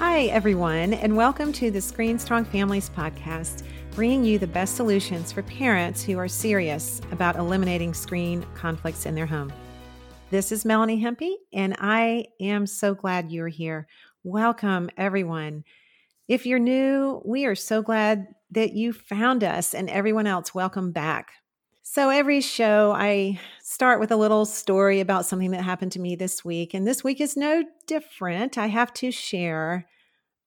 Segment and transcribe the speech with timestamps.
[0.00, 3.64] Hi, everyone, and welcome to the Screen Strong Families podcast,
[3.94, 9.14] bringing you the best solutions for parents who are serious about eliminating screen conflicts in
[9.14, 9.52] their home.
[10.30, 13.86] This is Melanie Hempy, and I am so glad you're here.
[14.24, 15.64] Welcome, everyone.
[16.28, 20.92] If you're new, we are so glad that you found us, and everyone else, welcome
[20.92, 21.32] back.
[21.92, 26.14] So, every show, I start with a little story about something that happened to me
[26.14, 26.72] this week.
[26.72, 28.56] And this week is no different.
[28.56, 29.88] I have to share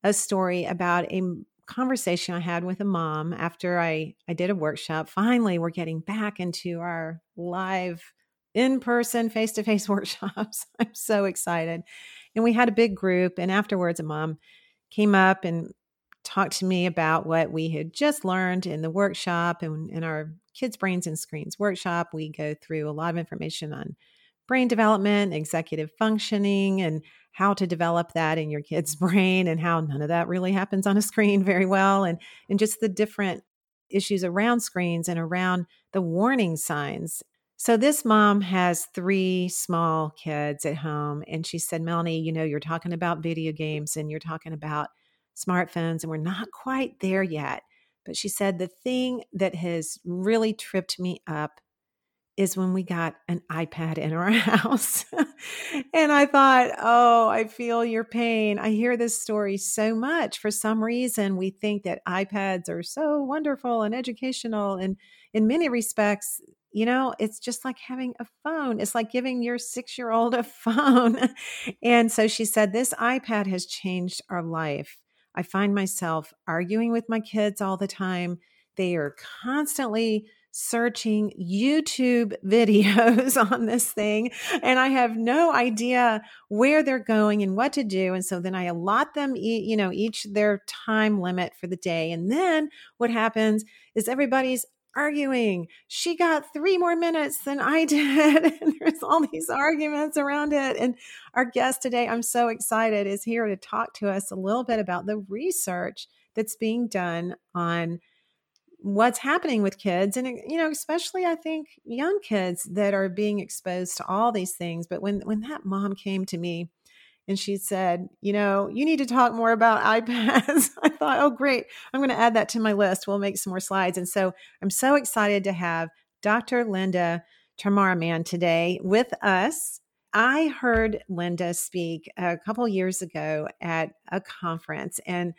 [0.06, 1.22] a story about a
[1.66, 5.10] conversation I had with a mom after I, I did a workshop.
[5.10, 8.02] Finally, we're getting back into our live,
[8.54, 10.66] in person, face to face workshops.
[10.80, 11.82] I'm so excited.
[12.36, 13.38] And we had a big group.
[13.38, 14.38] And afterwards, a mom
[14.92, 15.74] came up and
[16.24, 20.34] talked to me about what we had just learned in the workshop and in our
[20.54, 22.10] Kids Brains and Screens workshop.
[22.14, 23.96] We go through a lot of information on
[24.48, 29.82] brain development, executive functioning, and how to develop that in your kid's brain and how
[29.82, 32.20] none of that really happens on a screen very well and
[32.50, 33.44] and just the different
[33.90, 37.22] issues around screens and around the warning signs.
[37.58, 42.44] So this mom has three small kids at home and she said, "Melanie, you know,
[42.44, 44.90] you're talking about video games and you're talking about
[45.36, 47.64] smartphones and we're not quite there yet."
[48.06, 51.60] But she said the thing that has really tripped me up
[52.36, 55.06] is when we got an iPad in our house.
[55.94, 58.58] and I thought, oh, I feel your pain.
[58.58, 60.40] I hear this story so much.
[60.40, 64.76] For some reason, we think that iPads are so wonderful and educational.
[64.76, 64.98] And
[65.34, 66.42] in many respects,
[66.72, 68.80] you know, it's just like having a phone.
[68.80, 71.18] It's like giving your six year old a phone.
[71.84, 74.98] and so she said, This iPad has changed our life.
[75.36, 78.40] I find myself arguing with my kids all the time.
[78.76, 84.32] They are constantly searching YouTube videos on this thing,
[84.62, 88.14] and I have no idea where they're going and what to do.
[88.14, 92.12] And so then I allot them, you know, each their time limit for the day.
[92.12, 93.64] And then what happens
[93.96, 94.66] is everybody's
[94.96, 95.68] arguing.
[95.88, 98.62] She got three more minutes than I did.
[98.62, 100.78] and there's all these arguments around it.
[100.78, 100.96] And
[101.34, 104.80] our guest today, I'm so excited, is here to talk to us a little bit
[104.80, 108.00] about the research that's being done on
[108.84, 113.40] what's happening with kids and you know especially i think young kids that are being
[113.40, 116.70] exposed to all these things but when when that mom came to me
[117.28, 120.72] and she said, You know, you need to talk more about iPads.
[120.84, 121.66] I thought, Oh, great.
[121.94, 123.08] I'm going to add that to my list.
[123.08, 123.98] We'll make some more slides.
[123.98, 125.90] And so I'm so excited to have
[126.22, 126.66] Dr.
[126.66, 127.24] Linda
[127.62, 129.80] Charmaraman today with us.
[130.14, 135.34] I heard Linda speak a couple years ago at a conference, and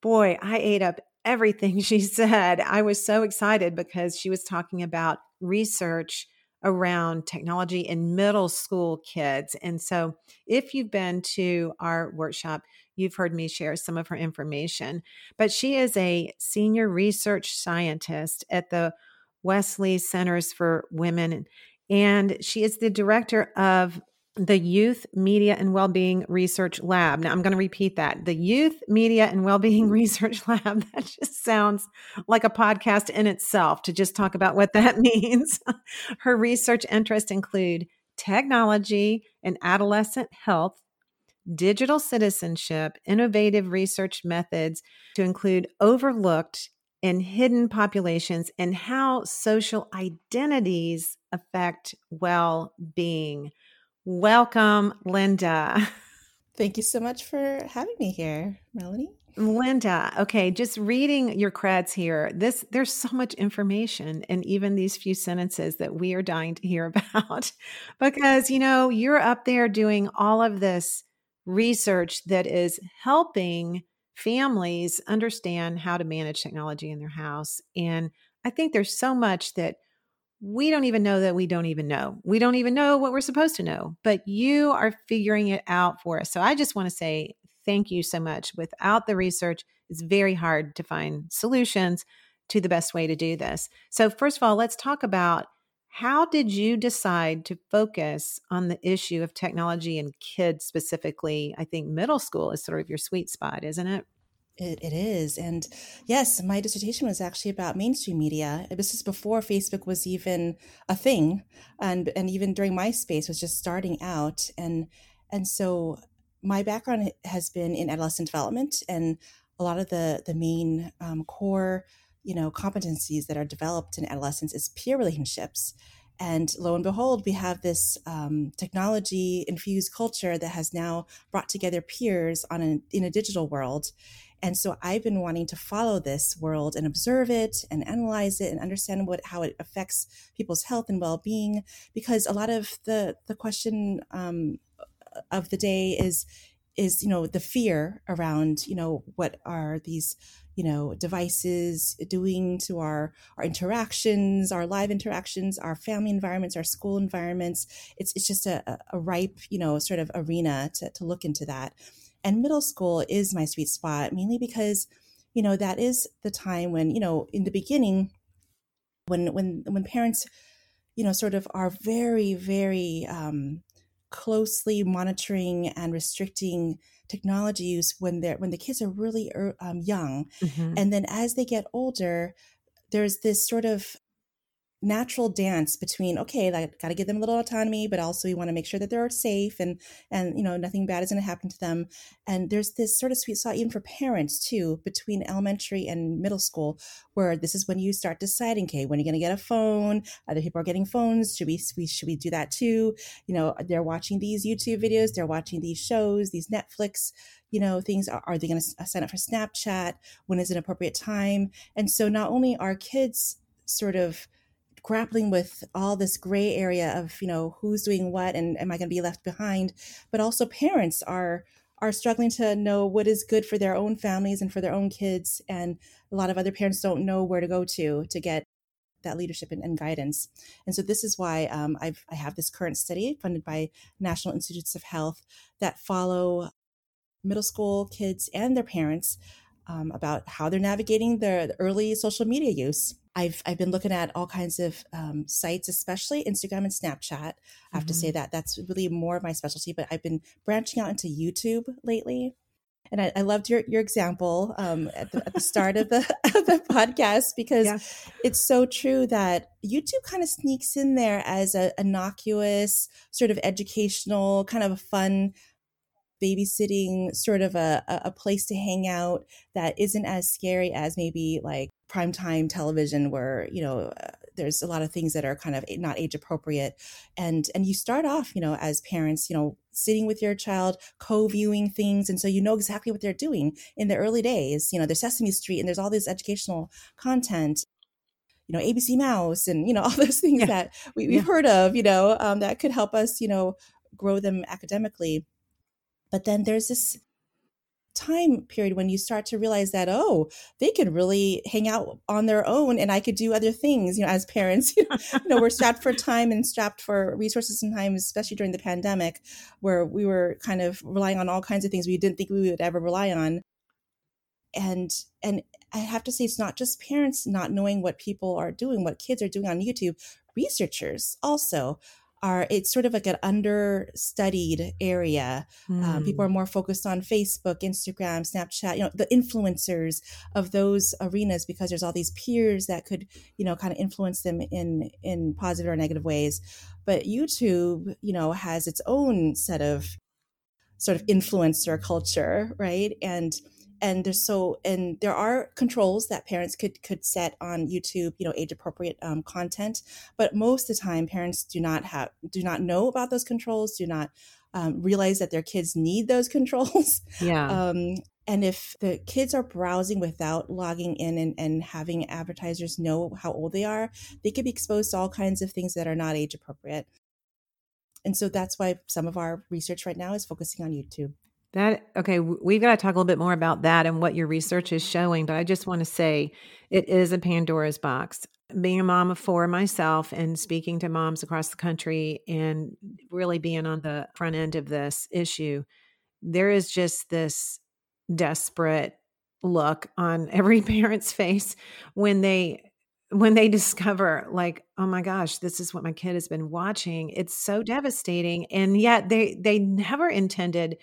[0.00, 2.60] boy, I ate up everything she said.
[2.60, 6.26] I was so excited because she was talking about research
[6.64, 9.54] around technology in middle school kids.
[9.62, 10.16] And so,
[10.46, 12.62] if you've been to our workshop,
[12.96, 15.02] you've heard me share some of her information.
[15.36, 18.92] But she is a senior research scientist at the
[19.42, 21.46] Wellesley Centers for Women.
[21.90, 24.00] And she is the director of
[24.36, 27.20] the Youth Media and Wellbeing Research Lab.
[27.20, 30.84] Now, I'm going to repeat that the Youth Media and Wellbeing Research Lab.
[30.92, 31.86] That just sounds
[32.26, 35.60] like a podcast in itself to just talk about what that means.
[36.20, 37.86] Her research interests include
[38.16, 40.80] technology and adolescent health,
[41.54, 44.82] digital citizenship, innovative research methods
[45.14, 46.70] to include overlooked
[47.04, 53.50] and hidden populations, and how social identities affect well being.
[54.04, 55.88] Welcome, Linda.
[56.56, 59.10] Thank you so much for having me here, Melanie.
[59.36, 62.30] Linda, okay, just reading your creds here.
[62.32, 66.68] This there's so much information and even these few sentences that we are dying to
[66.68, 67.50] hear about
[67.98, 71.02] because you know, you're up there doing all of this
[71.46, 73.82] research that is helping
[74.14, 78.10] families understand how to manage technology in their house and
[78.44, 79.76] I think there's so much that
[80.46, 82.18] we don't even know that we don't even know.
[82.22, 86.02] We don't even know what we're supposed to know, but you are figuring it out
[86.02, 86.30] for us.
[86.30, 88.52] So I just want to say thank you so much.
[88.54, 92.04] Without the research, it's very hard to find solutions
[92.50, 93.70] to the best way to do this.
[93.88, 95.46] So, first of all, let's talk about
[95.88, 101.54] how did you decide to focus on the issue of technology and kids specifically?
[101.56, 104.04] I think middle school is sort of your sweet spot, isn't it?
[104.56, 105.36] It, it is.
[105.36, 105.66] And
[106.06, 108.66] yes, my dissertation was actually about mainstream media.
[108.70, 110.56] This is before Facebook was even
[110.88, 111.42] a thing.
[111.80, 114.50] And, and even during MySpace was just starting out.
[114.56, 114.86] And,
[115.32, 115.98] and so
[116.40, 119.18] my background has been in adolescent development and
[119.58, 121.84] a lot of the, the main um, core,
[122.22, 125.74] you know, competencies that are developed in adolescence is peer relationships.
[126.20, 131.48] And lo and behold, we have this um, technology infused culture that has now brought
[131.48, 133.90] together peers on a, in a digital world.
[134.44, 138.52] And so I've been wanting to follow this world and observe it and analyze it
[138.52, 140.06] and understand what how it affects
[140.36, 141.62] people's health and well being.
[141.94, 144.58] Because a lot of the the question um,
[145.30, 146.26] of the day is
[146.76, 150.14] is you know the fear around you know what are these
[150.56, 156.64] you know devices doing to our our interactions our live interactions our family environments our
[156.64, 157.66] school environments
[157.96, 161.46] it's it's just a, a ripe you know sort of arena to, to look into
[161.46, 161.72] that
[162.24, 164.86] and middle school is my sweet spot mainly because
[165.34, 168.10] you know that is the time when you know in the beginning
[169.06, 170.26] when when when parents
[170.96, 173.62] you know sort of are very very um
[174.10, 176.78] closely monitoring and restricting
[177.08, 179.30] technology use when they're when the kids are really
[179.60, 180.74] um, young mm-hmm.
[180.76, 182.34] and then as they get older
[182.92, 183.96] there's this sort of
[184.84, 188.34] natural dance between okay like got to give them a little autonomy but also we
[188.34, 191.20] want to make sure that they're safe and and you know nothing bad is going
[191.20, 191.86] to happen to them.
[192.26, 196.38] And there's this sort of sweet spot even for parents too between elementary and middle
[196.38, 196.78] school
[197.14, 199.36] where this is when you start deciding okay when are you going to get a
[199.36, 200.02] phone?
[200.28, 201.36] Other people are getting phones.
[201.36, 202.94] Should we, we should we do that too?
[203.26, 207.12] You know they're watching these youtube videos they're watching these shows these netflix
[207.54, 208.08] you know things.
[208.08, 209.94] Are, are they going to uh, sign up for snapchat?
[210.26, 211.50] When is an appropriate time?
[211.76, 214.26] And so not only are kids sort of
[214.84, 218.78] grappling with all this gray area of you know who's doing what and am i
[218.78, 219.72] going to be left behind?
[220.12, 221.44] But also parents are
[221.78, 224.88] are struggling to know what is good for their own families and for their own
[224.88, 225.76] kids and
[226.12, 228.44] a lot of other parents don't know where to go to to get
[229.02, 230.28] that leadership and, and guidance.
[230.66, 233.70] And so this is why um, I've, i have this current study funded by
[234.00, 235.24] national institutes of health
[235.60, 236.50] that follow
[237.22, 239.18] middle school kids and their parents
[239.66, 244.10] um, about how they're navigating their early social media use I've I've been looking at
[244.14, 247.12] all kinds of um, sites, especially Instagram and Snapchat.
[247.12, 247.32] I
[247.72, 247.86] have mm-hmm.
[247.86, 248.14] to say mm-hmm.
[248.14, 249.72] that that's really more of my specialty.
[249.72, 252.34] But I've been branching out into YouTube lately,
[252.90, 255.98] and I, I loved your your example um, at, the, at, the, start of the
[256.24, 257.78] of the podcast because yeah.
[258.24, 263.38] it's so true that YouTube kind of sneaks in there as a innocuous, sort of
[263.44, 265.34] educational, kind of a fun
[266.24, 271.40] babysitting sort of a, a place to hang out that isn't as scary as maybe
[271.42, 275.54] like primetime television where you know uh, there's a lot of things that are kind
[275.54, 276.80] of not age appropriate
[277.16, 280.76] and and you start off you know as parents you know sitting with your child
[280.98, 284.78] co-viewing things and so you know exactly what they're doing in the early days you
[284.78, 287.66] know there's sesame street and there's all this educational content
[288.48, 290.46] you know abc mouse and you know all those things yeah.
[290.46, 291.20] that we, have yeah.
[291.20, 293.54] heard of you know um, that could help us you know
[293.96, 295.24] grow them academically
[296.14, 296.96] but then there's this
[297.92, 300.30] time period when you start to realize that oh
[300.60, 304.06] they can really hang out on their own and i could do other things you
[304.06, 304.86] know as parents you
[305.26, 309.20] know we're strapped for time and strapped for resources sometimes especially during the pandemic
[309.58, 312.48] where we were kind of relying on all kinds of things we didn't think we
[312.48, 313.42] would ever rely on.
[314.54, 318.52] And and i have to say it's not just parents not knowing what people are
[318.52, 319.96] doing what kids are doing on youtube
[320.36, 321.80] researchers also
[322.24, 325.46] are it's sort of like an understudied area.
[325.68, 325.84] Mm.
[325.84, 326.32] Um, people are hmm.
[326.32, 330.00] more focused on Facebook, Instagram, Snapchat, you know, the influencers
[330.34, 333.06] of those arenas because there's all these peers that could,
[333.36, 336.40] you know, kind of influence them in in positive or negative ways.
[336.86, 339.86] But YouTube, you know, has its own set of
[340.78, 342.94] sort of influencer culture, right?
[343.02, 343.34] And
[343.84, 348.24] and there's so and there are controls that parents could could set on youtube you
[348.24, 349.82] know age appropriate um, content
[350.16, 353.76] but most of the time parents do not have do not know about those controls
[353.76, 354.10] do not
[354.54, 357.02] um, realize that their kids need those controls.
[357.20, 357.50] Yeah.
[357.50, 363.14] Um, and if the kids are browsing without logging in and, and having advertisers know
[363.20, 363.90] how old they are
[364.22, 366.86] they could be exposed to all kinds of things that are not age appropriate
[368.02, 371.12] and so that's why some of our research right now is focusing on youtube
[371.54, 374.26] that okay, we've got to talk a little bit more about that and what your
[374.26, 376.32] research is showing, but I just want to say
[376.70, 378.26] it is a Pandora's box.
[378.60, 382.76] Being a mom of four myself and speaking to moms across the country and
[383.10, 385.64] really being on the front end of this issue,
[386.22, 387.58] there is just this
[388.14, 388.94] desperate
[389.42, 391.56] look on every parent's face
[391.94, 392.62] when they
[393.10, 397.10] when they discover like oh my gosh this is what my kid has been watching
[397.10, 400.76] it's so devastating and yet they they never intended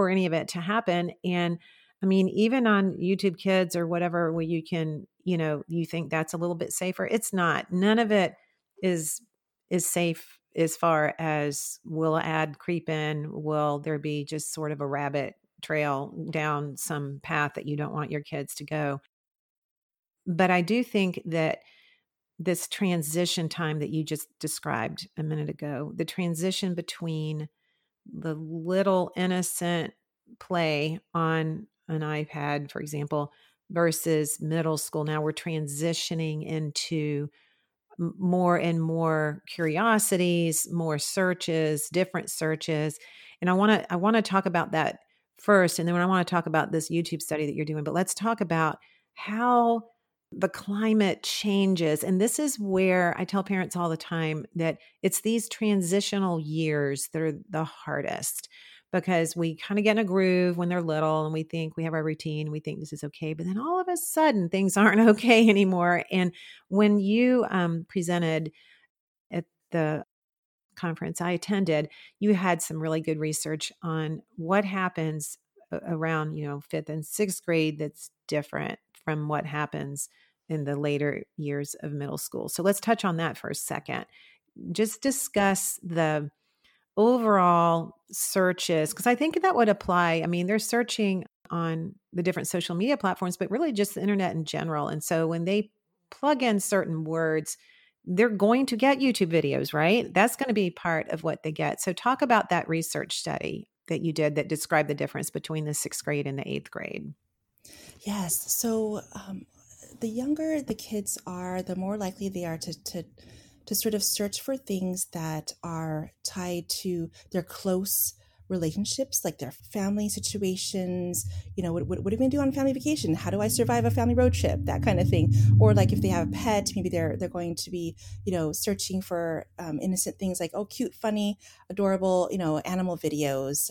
[0.00, 1.12] for any of it to happen.
[1.26, 1.58] And
[2.02, 6.08] I mean, even on YouTube Kids or whatever, where you can, you know, you think
[6.08, 7.06] that's a little bit safer.
[7.06, 7.70] It's not.
[7.70, 8.34] None of it
[8.82, 9.20] is
[9.68, 13.28] is safe as far as will ad creep in.
[13.30, 17.92] Will there be just sort of a rabbit trail down some path that you don't
[17.92, 19.02] want your kids to go?
[20.26, 21.58] But I do think that
[22.38, 27.50] this transition time that you just described a minute ago, the transition between
[28.12, 29.92] the little innocent
[30.38, 33.32] play on an iPad, for example,
[33.70, 35.04] versus middle school.
[35.04, 37.28] Now we're transitioning into
[37.98, 42.98] more and more curiosities, more searches, different searches.
[43.40, 45.00] And I want to I want to talk about that
[45.38, 47.94] first and then I want to talk about this YouTube study that you're doing, but
[47.94, 48.78] let's talk about
[49.14, 49.82] how
[50.32, 52.04] the climate changes.
[52.04, 57.08] And this is where I tell parents all the time that it's these transitional years
[57.12, 58.48] that are the hardest
[58.92, 61.84] because we kind of get in a groove when they're little and we think we
[61.84, 64.76] have our routine, we think this is okay, but then all of a sudden things
[64.76, 66.04] aren't okay anymore.
[66.10, 66.32] And
[66.68, 68.52] when you um, presented
[69.30, 70.04] at the
[70.76, 75.38] conference I attended, you had some really good research on what happens
[75.72, 78.78] around, you know, fifth and sixth grade that's different
[79.10, 80.08] from what happens
[80.48, 82.48] in the later years of middle school.
[82.48, 84.06] So let's touch on that for a second.
[84.70, 86.30] Just discuss the
[86.96, 90.20] overall searches because I think that would apply.
[90.22, 94.36] I mean, they're searching on the different social media platforms, but really just the internet
[94.36, 94.86] in general.
[94.86, 95.72] And so when they
[96.12, 97.56] plug in certain words,
[98.04, 100.12] they're going to get YouTube videos, right?
[100.14, 101.80] That's going to be part of what they get.
[101.80, 105.74] So talk about that research study that you did that described the difference between the
[105.74, 107.12] sixth grade and the eighth grade.
[108.00, 108.52] Yes.
[108.52, 109.46] So um,
[110.00, 113.04] the younger the kids are, the more likely they are to, to
[113.66, 118.14] to sort of search for things that are tied to their close
[118.48, 121.24] relationships, like their family situations.
[121.56, 123.14] You know, what, what, what are we gonna do on family vacation?
[123.14, 124.60] How do I survive a family road trip?
[124.64, 125.32] That kind of thing.
[125.60, 128.50] Or like if they have a pet, maybe they're they're going to be, you know,
[128.52, 131.38] searching for um, innocent things like oh, cute, funny,
[131.68, 133.70] adorable, you know, animal videos.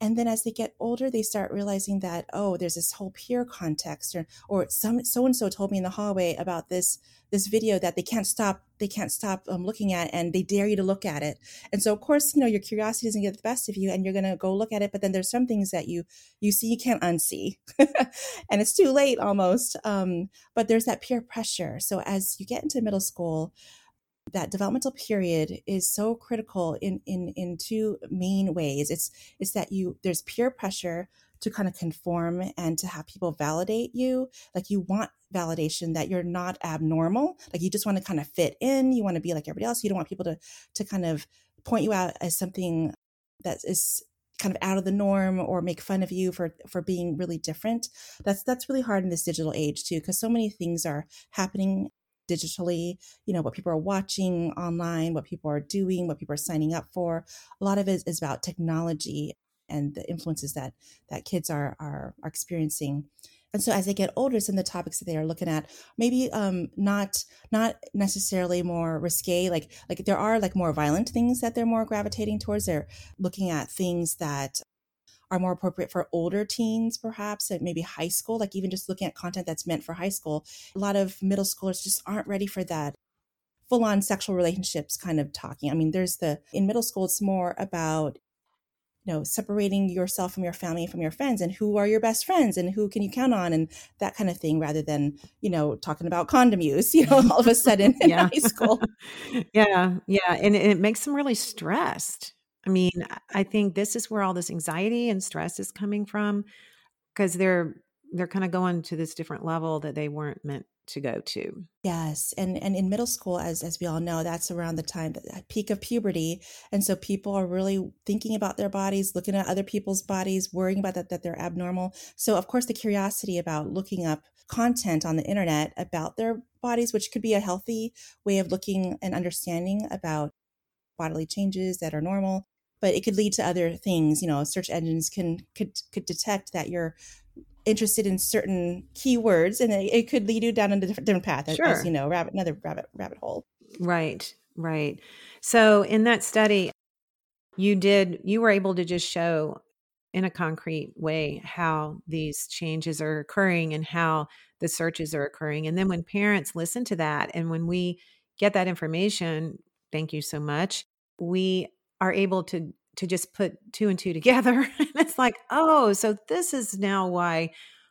[0.00, 3.44] And then as they get older, they start realizing that, oh, there's this whole peer
[3.44, 6.98] context or, or some so and so told me in the hallway about this
[7.30, 10.66] this video that they can't stop they can't stop um, looking at and they dare
[10.66, 11.38] you to look at it.
[11.72, 14.04] And so of course you know your curiosity doesn't get the best of you and
[14.04, 16.04] you're going to go look at it but then there's some things that you
[16.40, 17.58] you see you can't unsee.
[18.50, 21.78] And it's too late almost um, but there's that peer pressure.
[21.80, 23.52] So as you get into middle school
[24.34, 28.90] that developmental period is so critical in in in two main ways.
[28.90, 29.10] It's
[29.40, 31.08] it's that you there's peer pressure
[31.40, 34.28] to kind of conform and to have people validate you.
[34.54, 37.38] Like you want validation that you're not abnormal.
[37.52, 38.92] Like you just want to kind of fit in.
[38.92, 39.82] You want to be like everybody else.
[39.82, 40.38] You don't want people to
[40.74, 41.26] to kind of
[41.64, 42.92] point you out as something
[43.44, 44.02] that is
[44.38, 47.38] kind of out of the norm or make fun of you for for being really
[47.38, 47.88] different.
[48.24, 51.90] That's that's really hard in this digital age too because so many things are happening
[52.28, 56.38] digitally, you know, what people are watching online, what people are doing, what people are
[56.38, 57.24] signing up for.
[57.60, 59.34] A lot of it is about technology
[59.68, 60.74] and the influences that
[61.10, 63.04] that kids are are, are experiencing.
[63.52, 65.70] And so as they get older, some of the topics that they are looking at,
[65.96, 71.40] maybe um, not not necessarily more risque, like like there are like more violent things
[71.40, 72.66] that they're more gravitating towards.
[72.66, 72.88] They're
[73.18, 74.60] looking at things that
[75.30, 79.06] are more appropriate for older teens, perhaps, and maybe high school, like even just looking
[79.06, 80.44] at content that's meant for high school.
[80.74, 82.94] A lot of middle schoolers just aren't ready for that
[83.68, 85.70] full on sexual relationships kind of talking.
[85.70, 88.18] I mean, there's the, in middle school, it's more about,
[89.04, 92.24] you know, separating yourself from your family, from your friends, and who are your best
[92.24, 93.68] friends and who can you count on and
[94.00, 97.38] that kind of thing, rather than, you know, talking about condom use, you know, all
[97.38, 98.80] of a sudden in high school.
[99.54, 99.96] yeah.
[100.06, 100.34] Yeah.
[100.40, 102.33] And it makes them really stressed
[102.66, 106.44] I mean, I think this is where all this anxiety and stress is coming from
[107.14, 107.76] because they're
[108.12, 111.64] they're kind of going to this different level that they weren't meant to go to.
[111.82, 115.12] Yes, and and in middle school, as as we all know, that's around the time
[115.12, 116.40] the peak of puberty,
[116.72, 120.78] and so people are really thinking about their bodies, looking at other people's bodies, worrying
[120.78, 121.94] about that that they're abnormal.
[122.16, 126.92] So of course, the curiosity about looking up content on the internet about their bodies,
[126.92, 127.92] which could be a healthy
[128.24, 130.32] way of looking and understanding about
[130.98, 132.46] bodily changes that are normal
[132.84, 134.20] but it could lead to other things.
[134.20, 136.94] You know, search engines can could could detect that you're
[137.64, 141.50] interested in certain keywords, and it, it could lead you down a different, different path.
[141.54, 141.66] Sure.
[141.66, 143.46] As, you know, rabbit another rabbit rabbit hole.
[143.80, 145.00] Right, right.
[145.40, 146.72] So in that study,
[147.56, 149.62] you did you were able to just show
[150.12, 154.28] in a concrete way how these changes are occurring and how
[154.60, 155.66] the searches are occurring.
[155.66, 157.98] And then when parents listen to that and when we
[158.38, 159.58] get that information,
[159.90, 160.84] thank you so much,
[161.18, 161.68] we
[162.04, 166.16] are able to to just put two and two together and it's like oh so
[166.28, 167.50] this is now why